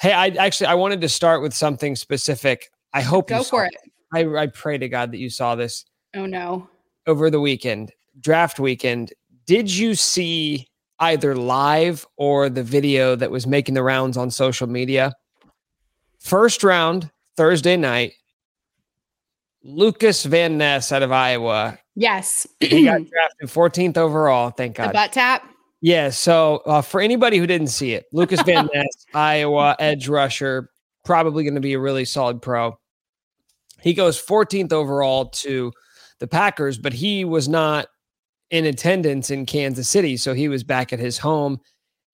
[0.00, 2.70] Hey, I actually I wanted to start with something specific.
[2.92, 3.74] I hope Go you for saw- it.
[4.36, 5.84] I, I pray to God that you saw this
[6.14, 6.68] Oh no.
[7.06, 9.12] over the weekend, draft weekend.
[9.46, 10.68] Did you see
[11.00, 15.12] either live or the video that was making the rounds on social media?
[16.20, 18.12] First round, Thursday night,
[19.62, 21.78] Lucas Van Ness out of Iowa.
[21.94, 22.46] Yes.
[22.60, 24.50] He got drafted 14th overall.
[24.50, 24.92] Thank the God.
[24.92, 25.48] butt tap.
[25.80, 26.10] Yeah.
[26.10, 30.70] So uh, for anybody who didn't see it, Lucas Van Ness, Iowa edge rusher,
[31.04, 32.78] probably going to be a really solid pro.
[33.80, 35.72] He goes 14th overall to
[36.18, 37.88] the Packers, but he was not
[38.50, 40.16] in attendance in Kansas City.
[40.16, 41.60] So he was back at his home.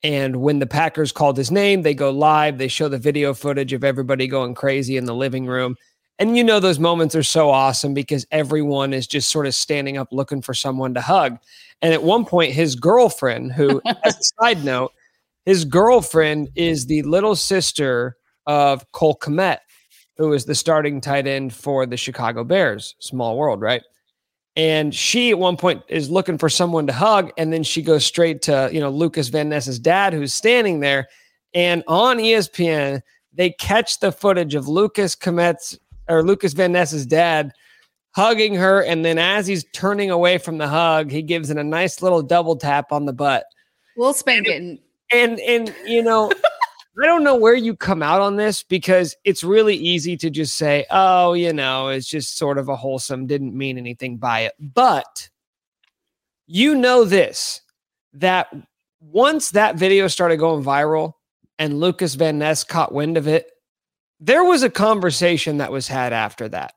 [0.03, 2.59] And when the Packers called his name, they go live.
[2.59, 5.77] They show the video footage of everybody going crazy in the living room.
[6.23, 9.97] And you know, those moments are so awesome because everyone is just sort of standing
[9.97, 11.37] up looking for someone to hug.
[11.81, 14.93] And at one point, his girlfriend, who, as a side note,
[15.47, 19.59] his girlfriend is the little sister of Cole Kmet,
[20.17, 22.95] who is the starting tight end for the Chicago Bears.
[23.01, 23.83] Small world, right?
[24.55, 28.07] And she at one point is looking for someone to hug, and then she goes
[28.07, 31.09] straight to you know Lucas Van Ness's dad, who's standing there.
[31.53, 35.81] And on ESPN, they catch the footage of Lucas Kmet's
[36.13, 37.53] or Lucas Van Ness's dad
[38.15, 41.65] hugging her, and then as he's turning away from the hug, he gives it a
[41.65, 43.45] nice little double tap on the butt.
[43.97, 44.57] We'll spank it.
[44.61, 44.79] and-
[45.13, 46.31] And and you know,
[47.03, 50.57] I don't know where you come out on this because it's really easy to just
[50.57, 54.53] say, "Oh, you know, it's just sort of a wholesome, didn't mean anything by it."
[54.61, 55.29] But
[56.47, 57.61] you know this
[58.15, 58.49] that
[59.01, 61.15] once that video started going viral
[61.59, 63.51] and Lucas Van Ness caught wind of it,
[64.23, 66.75] there was a conversation that was had after that.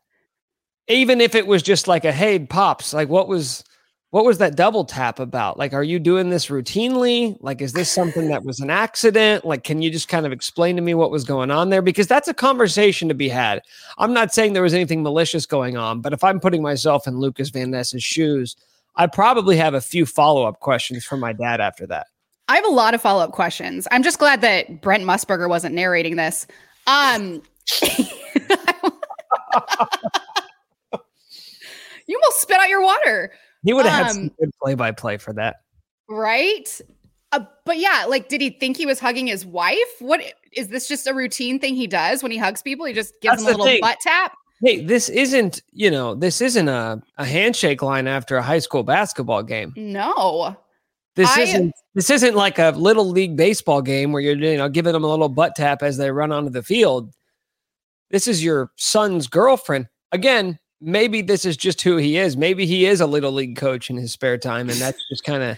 [0.88, 3.64] Even if it was just like a hey pops, like what was
[4.10, 5.58] what was that double tap about?
[5.58, 7.36] Like, are you doing this routinely?
[7.42, 9.44] Like, is this something that was an accident?
[9.44, 11.82] Like, can you just kind of explain to me what was going on there?
[11.82, 13.62] Because that's a conversation to be had.
[13.98, 17.20] I'm not saying there was anything malicious going on, but if I'm putting myself in
[17.20, 18.56] Lucas Van Ness's shoes,
[18.96, 22.08] I probably have a few follow up questions from my dad after that.
[22.48, 23.86] I have a lot of follow up questions.
[23.92, 26.48] I'm just glad that Brent Musburger wasn't narrating this.
[26.88, 27.42] Um,
[32.08, 33.32] you almost spit out your water,
[33.64, 35.58] He would have had Um, some good play by play for that.
[36.08, 36.82] right?
[37.32, 39.78] Uh, but yeah, like, did he think he was hugging his wife?
[40.00, 40.22] What
[40.54, 40.88] is this?
[40.88, 42.86] Just a routine thing he does when he hugs people?
[42.86, 43.82] He just gives That's them a the little thing.
[43.82, 44.34] butt tap.
[44.64, 48.84] Hey, this isn't, you know, this isn't a, a handshake line after a high school
[48.84, 49.74] basketball game.
[49.76, 50.56] No,
[51.16, 54.70] This I- isn't this isn't like a little league baseball game where you're you know
[54.70, 57.12] giving them a little butt tap as they run onto the field.
[58.12, 59.88] This is your son's girlfriend.
[60.12, 62.38] Again, maybe this is just who he is.
[62.38, 65.42] Maybe he is a little league coach in his spare time, and that's just kind
[65.44, 65.58] of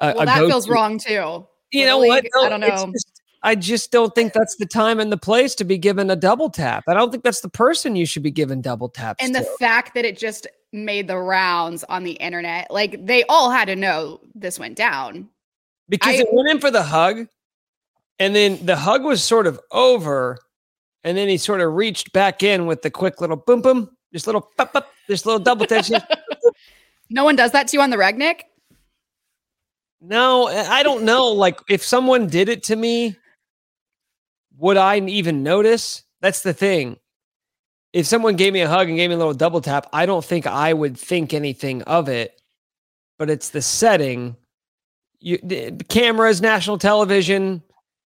[0.00, 0.74] well, that feels go-to.
[0.74, 1.46] wrong too.
[1.72, 2.24] You know what?
[2.34, 2.46] Though?
[2.46, 2.68] I don't know.
[2.92, 6.16] just- I just don't think that's the time and the place to be given a
[6.16, 6.84] double tap.
[6.86, 9.24] I don't think that's the person you should be giving double taps.
[9.24, 13.50] and the fact that it just made the rounds on the internet, like they all
[13.50, 15.28] had to know this went down.
[15.88, 17.26] because I- it went in for the hug,
[18.18, 20.38] and then the hug was sort of over,
[21.02, 24.26] and then he sort of reached back in with the quick little boom boom, just
[24.26, 26.00] little pop this little double tension.
[27.12, 28.42] No one does that to you on the Regnick.
[30.00, 31.26] no, I don't know.
[31.32, 33.16] Like if someone did it to me,
[34.58, 36.04] would I even notice?
[36.20, 36.98] That's the thing.
[37.92, 40.24] If someone gave me a hug and gave me a little double tap, I don't
[40.24, 42.40] think I would think anything of it.
[43.18, 44.36] But it's the setting.
[45.18, 47.62] You the cameras, national television,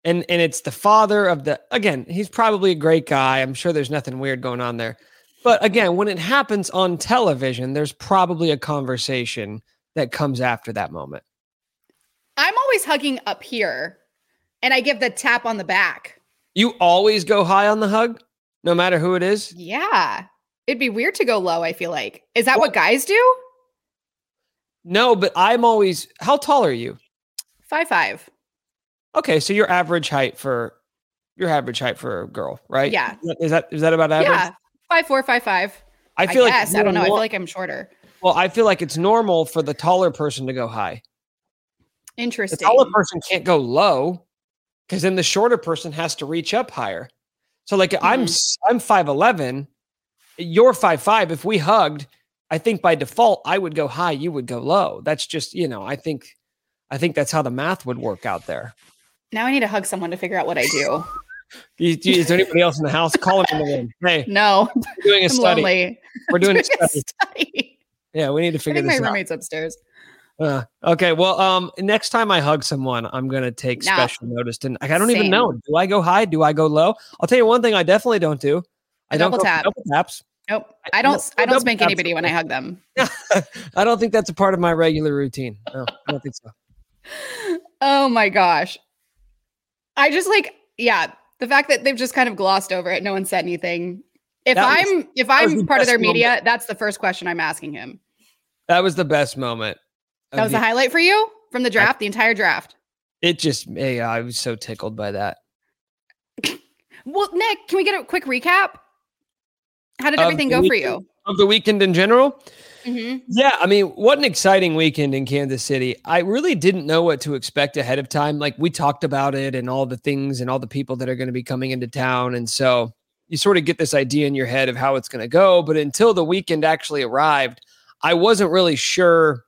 [0.04, 3.40] and and it's the father of the again, he's probably a great guy.
[3.40, 4.98] I'm sure there's nothing weird going on there.
[5.44, 9.62] But again, when it happens on television, there's probably a conversation
[9.96, 11.24] that comes after that moment.
[12.38, 13.98] I'm always hugging up here,
[14.62, 16.22] and I give the tap on the back.
[16.54, 18.22] You always go high on the hug,
[18.64, 19.54] no matter who it is.
[19.54, 20.26] Yeah,
[20.68, 21.64] it'd be weird to go low.
[21.64, 23.36] I feel like is that what guys do?
[24.84, 26.08] No, but I'm always.
[26.20, 26.98] How tall are you?
[27.64, 28.30] Five five.
[29.16, 30.76] Okay, so your average height for
[31.36, 32.92] your average height for a girl, right?
[32.92, 33.16] Yeah.
[33.40, 34.30] Is that is that about average?
[34.30, 34.52] Yeah,
[34.90, 35.74] five four, five five.
[36.18, 37.02] I I, feel like guess I don't know.
[37.02, 37.90] I feel like I'm shorter.
[38.22, 41.02] well, I feel like it's normal for the taller person to go high.
[42.18, 42.58] Interesting.
[42.58, 44.26] The taller person can't go low
[44.88, 47.10] because then the shorter person has to reach up higher.
[47.66, 48.70] So like I'm Mm-hmm.
[48.70, 49.68] I'm five eleven,
[50.38, 51.32] you're five five.
[51.32, 52.06] If we hugged,
[52.50, 55.02] I think by default I would go high, you would go low.
[55.04, 56.26] That's just you know I think
[56.90, 58.74] I think that's how the math would work out there.
[59.32, 61.04] Now I need to hug someone to figure out what I do.
[61.80, 63.16] Is there anybody else in the house?
[63.16, 63.90] Call them in the room.
[64.02, 65.62] Hey, No, we're doing a I'm study.
[65.62, 66.00] lonely.
[66.32, 67.04] We're doing a Doing a study.
[67.08, 67.80] study.
[68.14, 69.04] Yeah, we need to I figure think my this out.
[69.04, 69.78] My roommate's upstairs.
[70.42, 73.94] Uh, okay, well, um, next time I hug someone, I'm gonna take Nah.
[73.94, 74.58] special notice.
[74.64, 75.52] And I don't even know.
[75.52, 76.26] Do I go high?
[76.26, 76.96] Do I go low?
[77.20, 77.76] I'll tell you one thing.
[77.76, 78.64] I definitely don't do.
[79.12, 79.64] I A don't double tap.
[79.66, 80.24] double taps.
[80.50, 80.68] Nope.
[80.92, 81.14] I- don't.
[81.14, 82.82] no, I don't spank taps anybody when I hug them.
[83.76, 85.58] I don't think that's a part of my regular routine.
[85.74, 86.50] No, I don't think so.
[87.84, 88.78] Oh my gosh.
[89.98, 93.02] I just like, yeah, the fact that they've just kind of glossed over it.
[93.02, 94.04] No one said anything.
[94.46, 96.14] If was- I'm if I'm part of their moment.
[96.14, 98.00] media, that's the first question I'm asking him.
[98.68, 99.78] That was the best moment.
[100.32, 102.76] That was the- the highlight for you from the draft, the entire draft.
[103.22, 105.38] it just, yeah, I was so tickled by that.
[107.06, 108.76] Well, Nick, can we get a quick recap?
[110.00, 111.04] How did everything go for you?
[111.26, 112.40] Of the weekend in general,
[112.84, 115.96] hmm Yeah, I mean, what an exciting weekend in Kansas City.
[116.06, 118.38] I really didn't know what to expect ahead of time.
[118.40, 121.16] Like we talked about it and all the things and all the people that are
[121.16, 122.34] going to be coming into town.
[122.36, 122.94] And so
[123.28, 125.62] you sort of get this idea in your head of how it's going to go.
[125.62, 127.62] But until the weekend actually arrived,
[128.02, 129.44] I wasn't really sure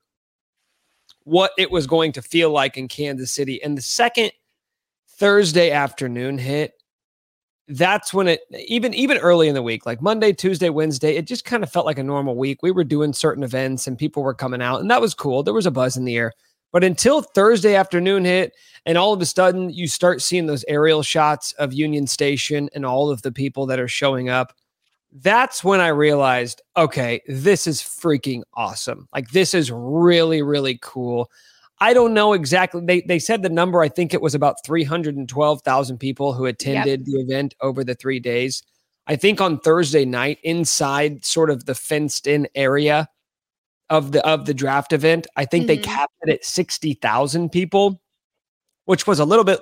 [1.23, 3.61] what it was going to feel like in Kansas City.
[3.63, 4.31] And the second
[5.07, 6.73] Thursday afternoon hit,
[7.69, 11.45] that's when it even even early in the week like monday tuesday wednesday it just
[11.45, 12.61] kind of felt like a normal week.
[12.61, 15.43] We were doing certain events and people were coming out and that was cool.
[15.43, 16.33] There was a buzz in the air.
[16.73, 18.53] But until thursday afternoon hit
[18.85, 22.85] and all of a sudden you start seeing those aerial shots of union station and
[22.85, 24.53] all of the people that are showing up
[25.17, 31.29] that's when i realized okay this is freaking awesome like this is really really cool
[31.79, 32.81] I don't know exactly.
[32.85, 33.81] They they said the number.
[33.81, 37.55] I think it was about three hundred and twelve thousand people who attended the event
[37.59, 38.63] over the three days.
[39.07, 43.09] I think on Thursday night, inside sort of the fenced in area
[43.89, 45.83] of the of the draft event, I think they Mhm.
[45.83, 47.99] capped it at sixty thousand people,
[48.85, 49.59] which was a little bit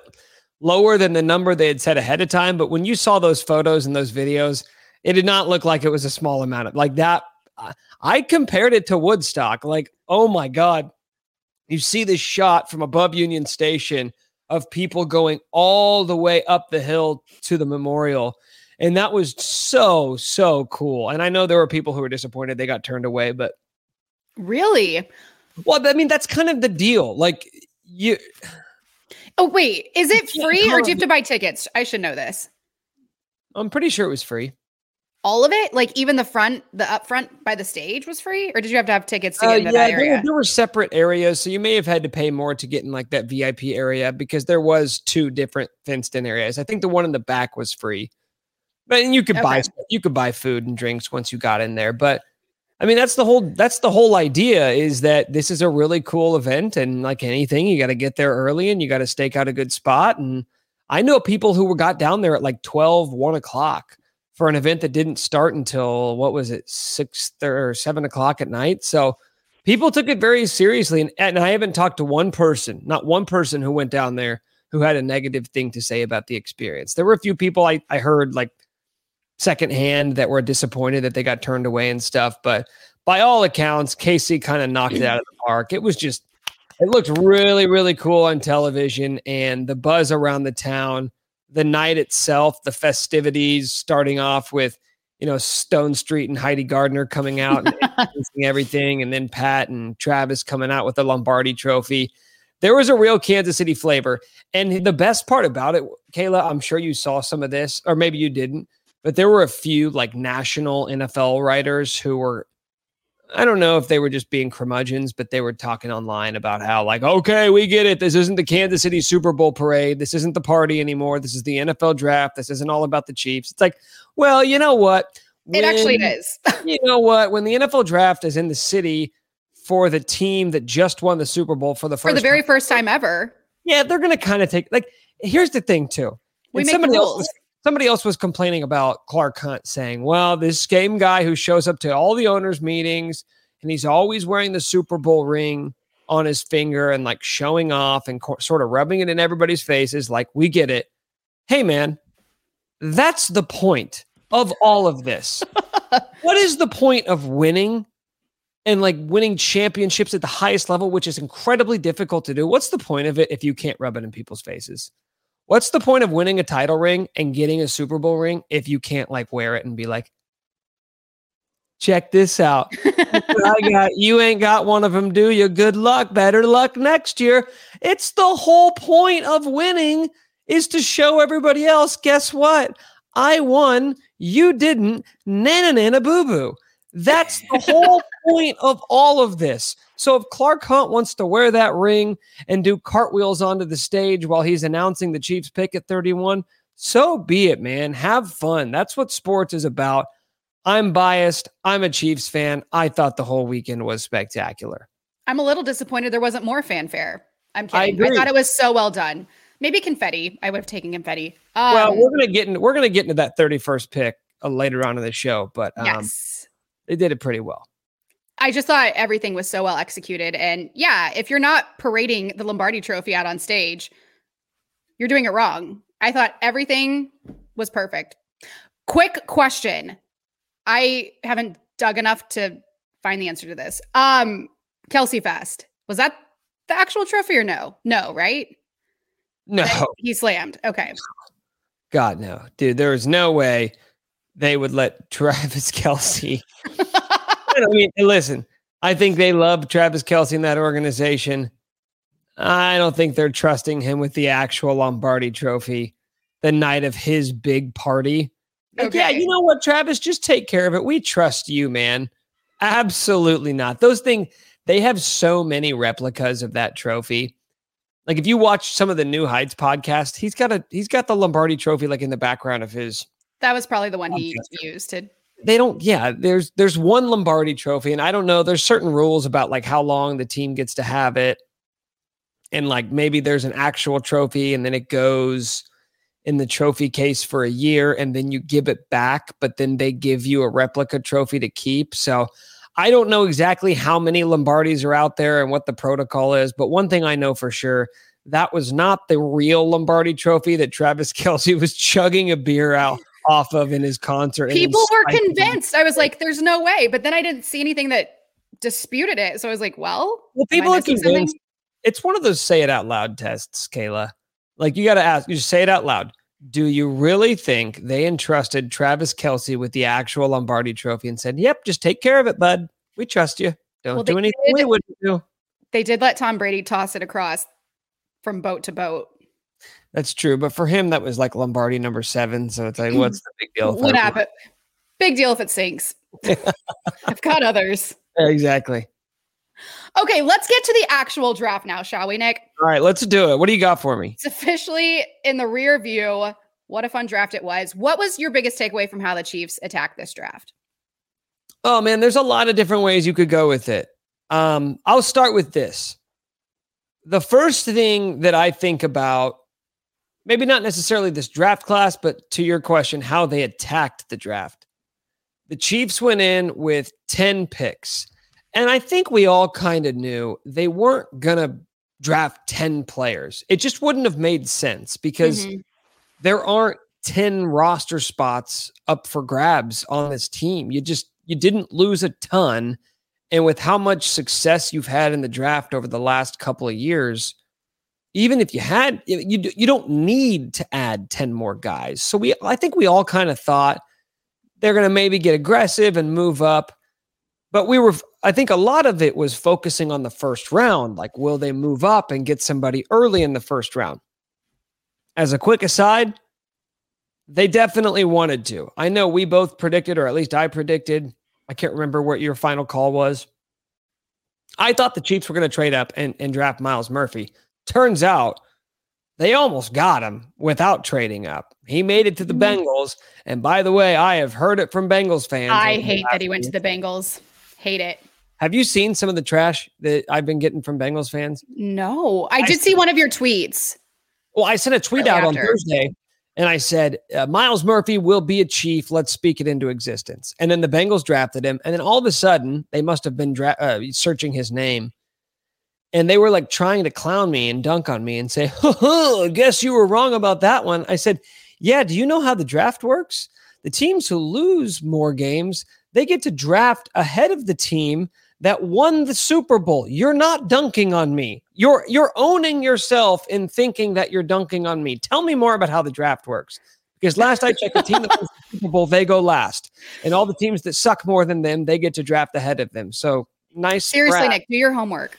[0.59, 2.55] lower than the number they had said ahead of time.
[2.55, 4.63] But when you saw those photos and those videos,
[5.03, 7.23] it did not look like it was a small amount of like that.
[7.57, 9.63] I- I compared it to Woodstock.
[9.63, 10.89] Like, oh my god,
[11.67, 14.11] you see this shot from above Union Station
[14.49, 18.35] of people going all the way up the hill to the memorial.
[18.79, 21.09] And that was so, so cool.
[21.09, 23.53] And I know there were people who were disappointed they got turned away, but
[24.37, 25.07] Really?
[25.65, 27.15] well, I mean, that's kind of the deal.
[27.15, 27.47] Like,
[27.85, 28.17] you,
[29.37, 31.67] Oh wait, is it free or do you have to buy tickets?
[31.75, 32.49] I should know this.
[33.55, 34.51] I'm pretty sure it was free.
[35.23, 38.51] All of it, like even the front, the up front by the stage was free,
[38.55, 40.21] or did you have to have tickets to Uh, into yeah, that there were, area?
[40.23, 42.91] there were separate areas, so you may have had to pay more to get in
[42.91, 46.57] like that VIP area because there was two different fenced-in areas.
[46.57, 48.09] I think the one in the back was free,
[48.87, 49.63] but and you could buy Okay.
[49.63, 51.93] stuff- you could buy food and drinks once you got in there.
[51.93, 52.23] But
[52.79, 56.01] I mean, that's the whole that's the whole idea is that this is a really
[56.01, 59.07] cool event, and like anything, you got to get there early and you got to
[59.07, 60.17] stake out a good spot.
[60.17, 60.47] And
[60.89, 63.97] I know people who were got down there at like 12, 1 o'clock
[64.41, 68.49] for an event that didn't start until what was it, six or seven o'clock at
[68.49, 68.83] night.
[68.83, 69.15] So
[69.65, 70.99] people took it very seriously.
[70.99, 74.41] And, and I haven't talked to one person, not one person who went down there
[74.71, 76.95] who had a negative thing to say about the experience.
[76.95, 78.49] There were a few people I, I heard like
[79.37, 82.35] secondhand that were disappointed that they got turned away and stuff.
[82.41, 82.67] But
[83.05, 85.71] by all accounts, Casey kind of knocked it out of the park.
[85.71, 86.23] It was just,
[86.79, 91.11] it looked really, really cool on television and the buzz around the town,
[91.51, 94.77] the night itself, the festivities starting off with,
[95.19, 100.43] you know, Stonestreet and Heidi Gardner coming out and everything, and then Pat and Travis
[100.43, 102.11] coming out with the Lombardi trophy.
[102.61, 104.19] There was a real Kansas City flavor.
[104.53, 107.95] And the best part about it, Kayla, I'm sure you saw some of this, or
[107.95, 108.67] maybe you didn't,
[109.03, 112.47] but there were a few like national NFL writers who were
[113.35, 116.61] I don't know if they were just being curmudgeons, but they were talking online about
[116.61, 117.99] how, like, okay, we get it.
[117.99, 119.99] This isn't the Kansas City Super Bowl parade.
[119.99, 121.19] This isn't the party anymore.
[121.19, 122.35] This is the NFL draft.
[122.35, 123.51] This isn't all about the Chiefs.
[123.51, 123.77] It's like,
[124.15, 125.19] well, you know what?
[125.53, 126.39] it actually is.
[126.65, 127.31] You know what?
[127.31, 129.13] When the NFL draft is in the city
[129.65, 132.41] for the team that just won the Super Bowl for the first For the very
[132.41, 133.33] time, first time ever.
[133.63, 134.87] yeah, they're going to kind of take like.
[135.21, 136.19] Here's the thing, too.
[136.53, 137.29] We And make somebody else was
[137.63, 141.79] somebody else was complaining about Clark Hunt saying, "Well, this game guy who shows up
[141.79, 143.23] to all the owners' meetings
[143.61, 145.73] and he's always wearing the Super Bowl ring
[146.09, 149.61] on his finger and like showing off and co- sort of rubbing it in everybody's
[149.61, 150.87] faces like we get it."
[151.47, 151.97] Hey man,
[152.79, 155.43] that's the point of all of this.
[156.21, 157.85] what is the point of winning
[158.65, 162.47] and like winning championships at the highest level, which is incredibly difficult to do?
[162.47, 164.91] What's the point of it if you can't rub it in people's faces?
[165.45, 168.67] What's the point of winning a title ring and getting a Super Bowl ring if
[168.67, 170.11] you can't like wear it and be like,
[171.79, 172.71] check this out.
[172.85, 175.49] I got you ain't got one of them, do you?
[175.49, 176.13] Good luck.
[176.13, 177.47] Better luck next year.
[177.81, 180.09] It's the whole point of winning
[180.47, 182.77] is to show everybody else, guess what?
[183.15, 185.05] I won, you didn't.
[185.25, 186.55] Nana nana boo boo.
[186.93, 189.75] That's the whole point of all of this.
[189.95, 192.17] So if Clark Hunt wants to wear that ring
[192.47, 196.43] and do cartwheels onto the stage while he's announcing the Chiefs pick at 31,
[196.75, 197.93] so be it, man.
[197.93, 198.71] Have fun.
[198.71, 200.07] That's what sports is about.
[200.65, 201.49] I'm biased.
[201.63, 202.63] I'm a Chiefs fan.
[202.71, 204.87] I thought the whole weekend was spectacular.
[205.27, 207.25] I'm a little disappointed there wasn't more fanfare.
[207.55, 208.01] I'm kidding.
[208.01, 209.27] I, I thought it was so well done.
[209.59, 210.39] Maybe confetti.
[210.41, 211.35] I would have taken confetti.
[211.55, 214.85] Um, well, we're gonna get in, we're gonna get into that 31st pick uh, later
[214.85, 216.47] on in the show, but um, yes,
[216.91, 217.65] they did it pretty well.
[218.39, 222.43] I just thought everything was so well executed, and yeah, if you're not parading the
[222.43, 223.89] Lombardi Trophy out on stage,
[224.97, 225.81] you're doing it wrong.
[226.01, 227.11] I thought everything
[227.55, 228.17] was perfect.
[228.87, 229.95] Quick question:
[230.67, 232.57] I haven't dug enough to
[233.03, 233.79] find the answer to this.
[233.95, 234.49] Um,
[234.89, 236.13] Kelce Fest was that
[236.67, 237.77] the actual trophy or no?
[237.85, 238.53] No, right?
[239.47, 239.65] No.
[239.97, 240.57] He slammed.
[240.65, 240.93] Okay.
[241.93, 242.41] God, no.
[242.57, 243.71] Dude, there is no way
[244.35, 246.41] they would let Travis Kelce.
[246.79, 248.45] I mean, listen,
[248.81, 251.51] I think they love Travis Kelce in that organization.
[252.37, 255.95] I don't think they're trusting him with the actual Lombardi trophy
[256.41, 258.31] the night of his big party.
[258.77, 259.99] Like, yeah, you know what, Travis?
[259.99, 260.83] Just take care of it.
[260.83, 262.09] We trust you, man.
[262.61, 263.79] Absolutely not.
[263.79, 264.29] Those things,
[264.65, 267.35] they have so many replicas of that trophy.
[268.07, 271.07] Like if you watch some of the New Heights podcast, he's got a he's got
[271.07, 273.05] the Lombardi Trophy like in the background of his.
[273.41, 275.09] That was probably the one he used to.
[275.43, 275.81] They don't.
[275.81, 278.43] Yeah, there's there's one Lombardi Trophy, and I don't know.
[278.43, 281.41] There's certain rules about like how long the team gets to have it,
[282.51, 285.63] and like maybe there's an actual trophy, and then it goes
[286.25, 289.77] in the trophy case for a year, and then you give it back, but then
[289.77, 291.95] they give you a replica trophy to keep.
[291.95, 292.27] So
[292.75, 296.53] I don't know exactly how many Lombardis are out there and what the protocol is,
[296.55, 297.87] but one thing I know for sure
[298.27, 302.99] that was not the real Lombardi trophy that Travis Kelce was chugging a beer out
[303.29, 304.51] off of in his concert.
[304.51, 305.75] People were convinced.
[305.75, 306.87] I was like, there's no way.
[306.87, 308.17] But then I didn't see anything that
[308.59, 309.41] disputed it.
[309.41, 311.03] So I was like, well, well, people are convinced.
[311.03, 311.39] Something?
[311.83, 314.11] It's one of those say it out loud tests, Kayla.
[314.57, 316.13] Like you got to ask, you just say it out loud.
[316.49, 321.39] Do you really think they entrusted Travis Kelce with the actual Lombardi trophy and said,
[321.39, 322.67] Yep, just take care of it, bud.
[322.97, 323.55] We trust you.
[323.83, 325.23] Don't well, do anything did, we wouldn't do.
[325.71, 327.45] They did let Tom Brady toss it across
[328.23, 329.09] from boat to boat.
[329.93, 330.37] That's true.
[330.37, 332.49] But for him, that was like Lombardi number seven.
[332.49, 333.75] So it's like, what's the big deal?
[333.75, 334.27] What happened?
[334.99, 335.95] Big deal if it sinks.
[337.05, 337.95] I've got others.
[338.17, 338.87] Exactly.
[340.01, 342.39] Okay, let's get to the actual draft now, shall we, Nick?
[342.61, 343.37] All right, let's do it.
[343.37, 344.11] What do you got for me?
[344.13, 346.33] It's officially in the rear view.
[346.67, 347.75] What a fun draft it was.
[347.75, 350.53] What was your biggest takeaway from how the Chiefs attacked this draft?
[351.63, 353.89] Oh man, there's a lot of different ways you could go with it.
[354.29, 355.97] Um, I'll start with this.
[357.03, 359.39] The first thing that I think about,
[360.25, 364.65] maybe not necessarily this draft class, but to your question, how they attacked the draft.
[365.47, 368.07] The Chiefs went in with 10 picks.
[368.53, 371.57] And I think we all kind of knew they weren't going to
[372.01, 373.43] draft 10 players.
[373.49, 375.61] It just wouldn't have made sense because mm-hmm.
[376.21, 380.71] there aren't 10 roster spots up for grabs on this team.
[380.71, 382.77] You just you didn't lose a ton
[383.31, 386.75] and with how much success you've had in the draft over the last couple of
[386.75, 387.35] years,
[388.13, 392.01] even if you had you you don't need to add 10 more guys.
[392.01, 393.81] So we I think we all kind of thought
[394.59, 396.77] they're going to maybe get aggressive and move up.
[397.51, 400.97] But we were I think a lot of it was focusing on the first round.
[400.97, 403.99] Like, will they move up and get somebody early in the first round?
[405.17, 406.13] As a quick aside,
[407.27, 408.69] they definitely wanted to.
[408.77, 411.13] I know we both predicted, or at least I predicted.
[411.49, 413.27] I can't remember what your final call was.
[414.57, 417.33] I thought the Chiefs were going to trade up and, and draft Myles Murphy.
[417.65, 418.39] Turns out
[419.17, 421.53] they almost got him without trading up.
[421.67, 422.63] He made it to the mm-hmm.
[422.63, 422.95] Bengals.
[423.25, 425.51] And by the way, I have heard it from Bengals fans.
[425.53, 427.19] I hate that he went to the Bengals.
[427.57, 427.99] Hate it.
[428.37, 431.45] Have you seen some of the trash that I've been getting from Bengals fans?
[431.49, 433.77] No, I did see one of your tweets.
[434.35, 435.27] Well, I sent a tweet out after.
[435.27, 435.91] on Thursday
[436.37, 438.89] and I said, uh, Myles Murphy will be a chief.
[438.89, 440.33] Let's speak it into existence.
[440.39, 441.59] And then the Bengals drafted him.
[441.63, 444.91] And then all of a sudden, they must have been dra- uh, searching his name.
[445.93, 449.29] And they were like trying to clown me and dunk on me and say, I
[449.33, 450.85] guess you were wrong about that one.
[450.87, 451.19] I said,
[451.59, 453.29] Yeah, do you know how the draft works?
[453.63, 458.63] The teams who lose more games, they get to draft ahead of the team that
[458.63, 459.87] won the Super Bowl.
[459.87, 461.43] You're not dunking on me.
[461.53, 464.97] You're you're owning yourself in thinking that you're dunking on me.
[464.97, 466.59] Tell me more about how the draft works.
[466.99, 469.71] Because last I checked, the team that wins the Super Bowl, they go last.
[470.03, 472.71] And all the teams that suck more than them, they get to draft ahead of
[472.71, 472.91] them.
[472.91, 473.85] So nice.
[473.85, 474.27] Seriously.
[474.27, 475.17] Nick, do your homework.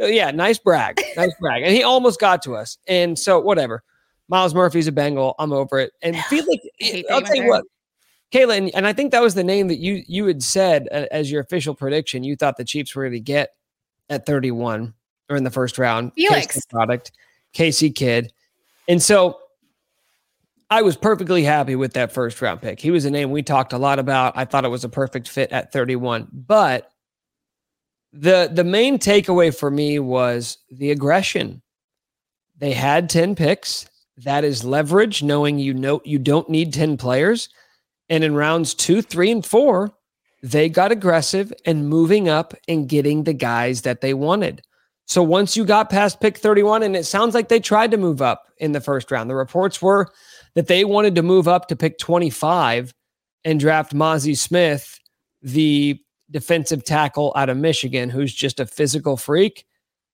[0.00, 1.00] Uh, yeah, nice brag.
[1.16, 1.62] Nice brag.
[1.62, 2.78] And he almost got to us.
[2.86, 3.82] And so whatever.
[4.28, 5.34] Myles Murphy's a Bengal.
[5.38, 5.92] I'm over it.
[6.02, 6.60] And feel like
[7.10, 7.64] I'll tell you what,
[8.32, 11.06] Kayla, and, and, I think that was the name that you you had said uh,
[11.10, 12.22] as your official prediction.
[12.22, 13.50] You thought the Chiefs were going to get
[14.08, 14.94] at 31
[15.28, 16.12] or in the first round.
[16.14, 17.10] Felix product,
[17.52, 18.32] Casey Kidd,
[18.88, 19.40] and so
[20.70, 22.78] I was perfectly happy with that first round pick.
[22.78, 24.36] He was a name we talked a lot about.
[24.36, 26.92] I thought it was a perfect fit at 31, but
[28.12, 31.62] the the main takeaway for me was the aggression.
[32.58, 33.88] They had 10 picks.
[34.18, 37.48] That is leverage, knowing you know you don't need 10 players.
[38.08, 39.92] And in rounds two, three, and four,
[40.42, 44.62] they got aggressive and moving up and getting the guys that they wanted.
[45.06, 48.20] So once you got past pick 31, and it sounds like they tried to move
[48.20, 50.08] up in the first round, the reports were
[50.54, 52.92] that they wanted to move up to pick 25
[53.44, 54.98] and draft Mazi Smith,
[55.42, 56.00] the
[56.30, 59.66] defensive tackle out of Michigan, who's just a physical freak.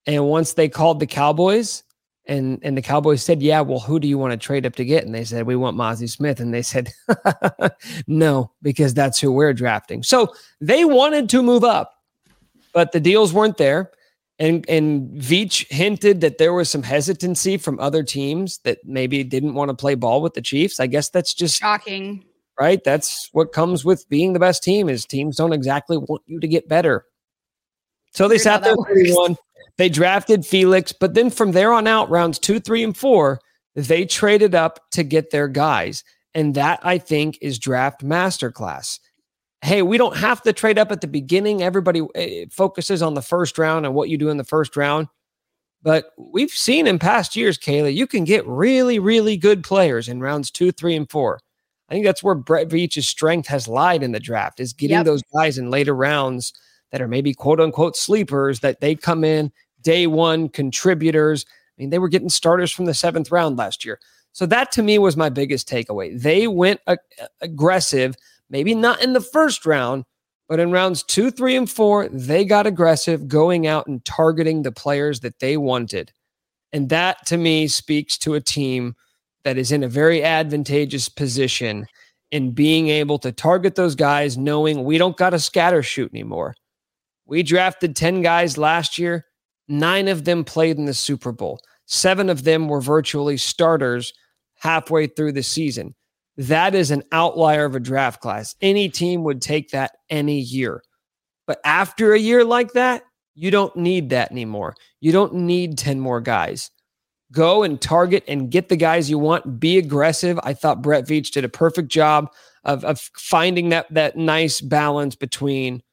[0.05, 1.83] And once they called the Cowboys,
[2.27, 4.85] and and the Cowboys said, "Yeah, well, who do you want to trade up to
[4.85, 6.91] get?" And they said, "We want Mazi Smith." And they said,
[8.07, 11.93] "No, because that's who we're drafting." So they wanted to move up,
[12.73, 13.91] but the deals weren't there.
[14.39, 19.55] And and Veach hinted that there was some hesitancy from other teams that maybe didn't
[19.55, 20.79] want to play ball with the Chiefs.
[20.79, 22.23] I guess that's just shocking,
[22.59, 22.83] right?
[22.83, 24.89] That's what comes with being the best team.
[24.89, 27.05] Is teams don't exactly want you to get better.
[28.13, 29.35] So they sat there 31.
[29.77, 33.39] They drafted Felix, but then from there on out, rounds two, three, and four,
[33.75, 36.03] they traded up to get their guys.
[36.33, 38.99] And that I think is draft masterclass.
[39.61, 41.61] Hey, we don't have to trade up at the beginning.
[41.61, 45.07] Everybody eh, focuses on the first round and what you do in the first round.
[45.81, 50.19] But we've seen in past years, Kayla, you can get really, really good players in
[50.19, 51.39] rounds two, three, and four.
[51.89, 55.05] I think that's where Brett Veach's strength has lied in the draft is getting yep.
[55.05, 56.53] those guys in later rounds
[56.91, 61.45] that are maybe quote unquote sleepers that they come in day one contributors.
[61.47, 63.99] I mean, they were getting starters from the seventh round last year.
[64.33, 66.19] So that to me was my biggest takeaway.
[66.19, 66.99] They went ag-
[67.41, 68.15] aggressive,
[68.49, 70.05] maybe not in the first round,
[70.47, 74.71] but in rounds two, three, and four, they got aggressive, going out and targeting the
[74.71, 76.11] players that they wanted.
[76.71, 78.95] And that to me speaks to a team
[79.47, 81.87] that is in a very advantageous position
[82.31, 86.53] in being able to target those guys, knowing we don't got to scatter shoot anymore.
[87.25, 89.25] We drafted 10 guys last year.
[89.69, 91.61] Nine of them played in the Super Bowl.
[91.85, 94.11] Seven of them were virtually starters
[94.55, 95.95] halfway through the season.
[96.35, 98.53] That is an outlier of a draft class.
[98.59, 100.83] Any team would take that any year.
[101.45, 104.75] But after a year like that, you don't need that anymore.
[104.99, 106.69] You don't need 10 more guys.
[107.31, 109.59] Go and target and get the guys you want.
[109.59, 110.39] Be aggressive.
[110.43, 112.31] I thought Brett Veach did a perfect job
[112.63, 115.83] of, of finding that, that nice balance between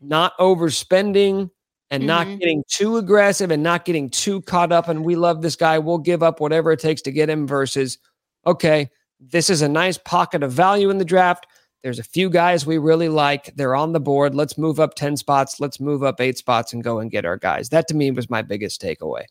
[0.00, 1.50] not overspending
[1.90, 2.06] and mm-hmm.
[2.06, 5.78] not getting too aggressive and not getting too caught up and we love this guy.
[5.78, 7.98] We'll give up whatever it takes to get him versus
[8.46, 11.46] okay this is a nice pocket of value in the draft.
[11.82, 13.54] There's a few guys we really like.
[13.54, 14.34] They're on the board.
[14.34, 15.60] Let's move up 10 spots.
[15.60, 17.68] Let's move up 8 spots and go and get our guys.
[17.68, 19.24] That to me was my biggest takeaway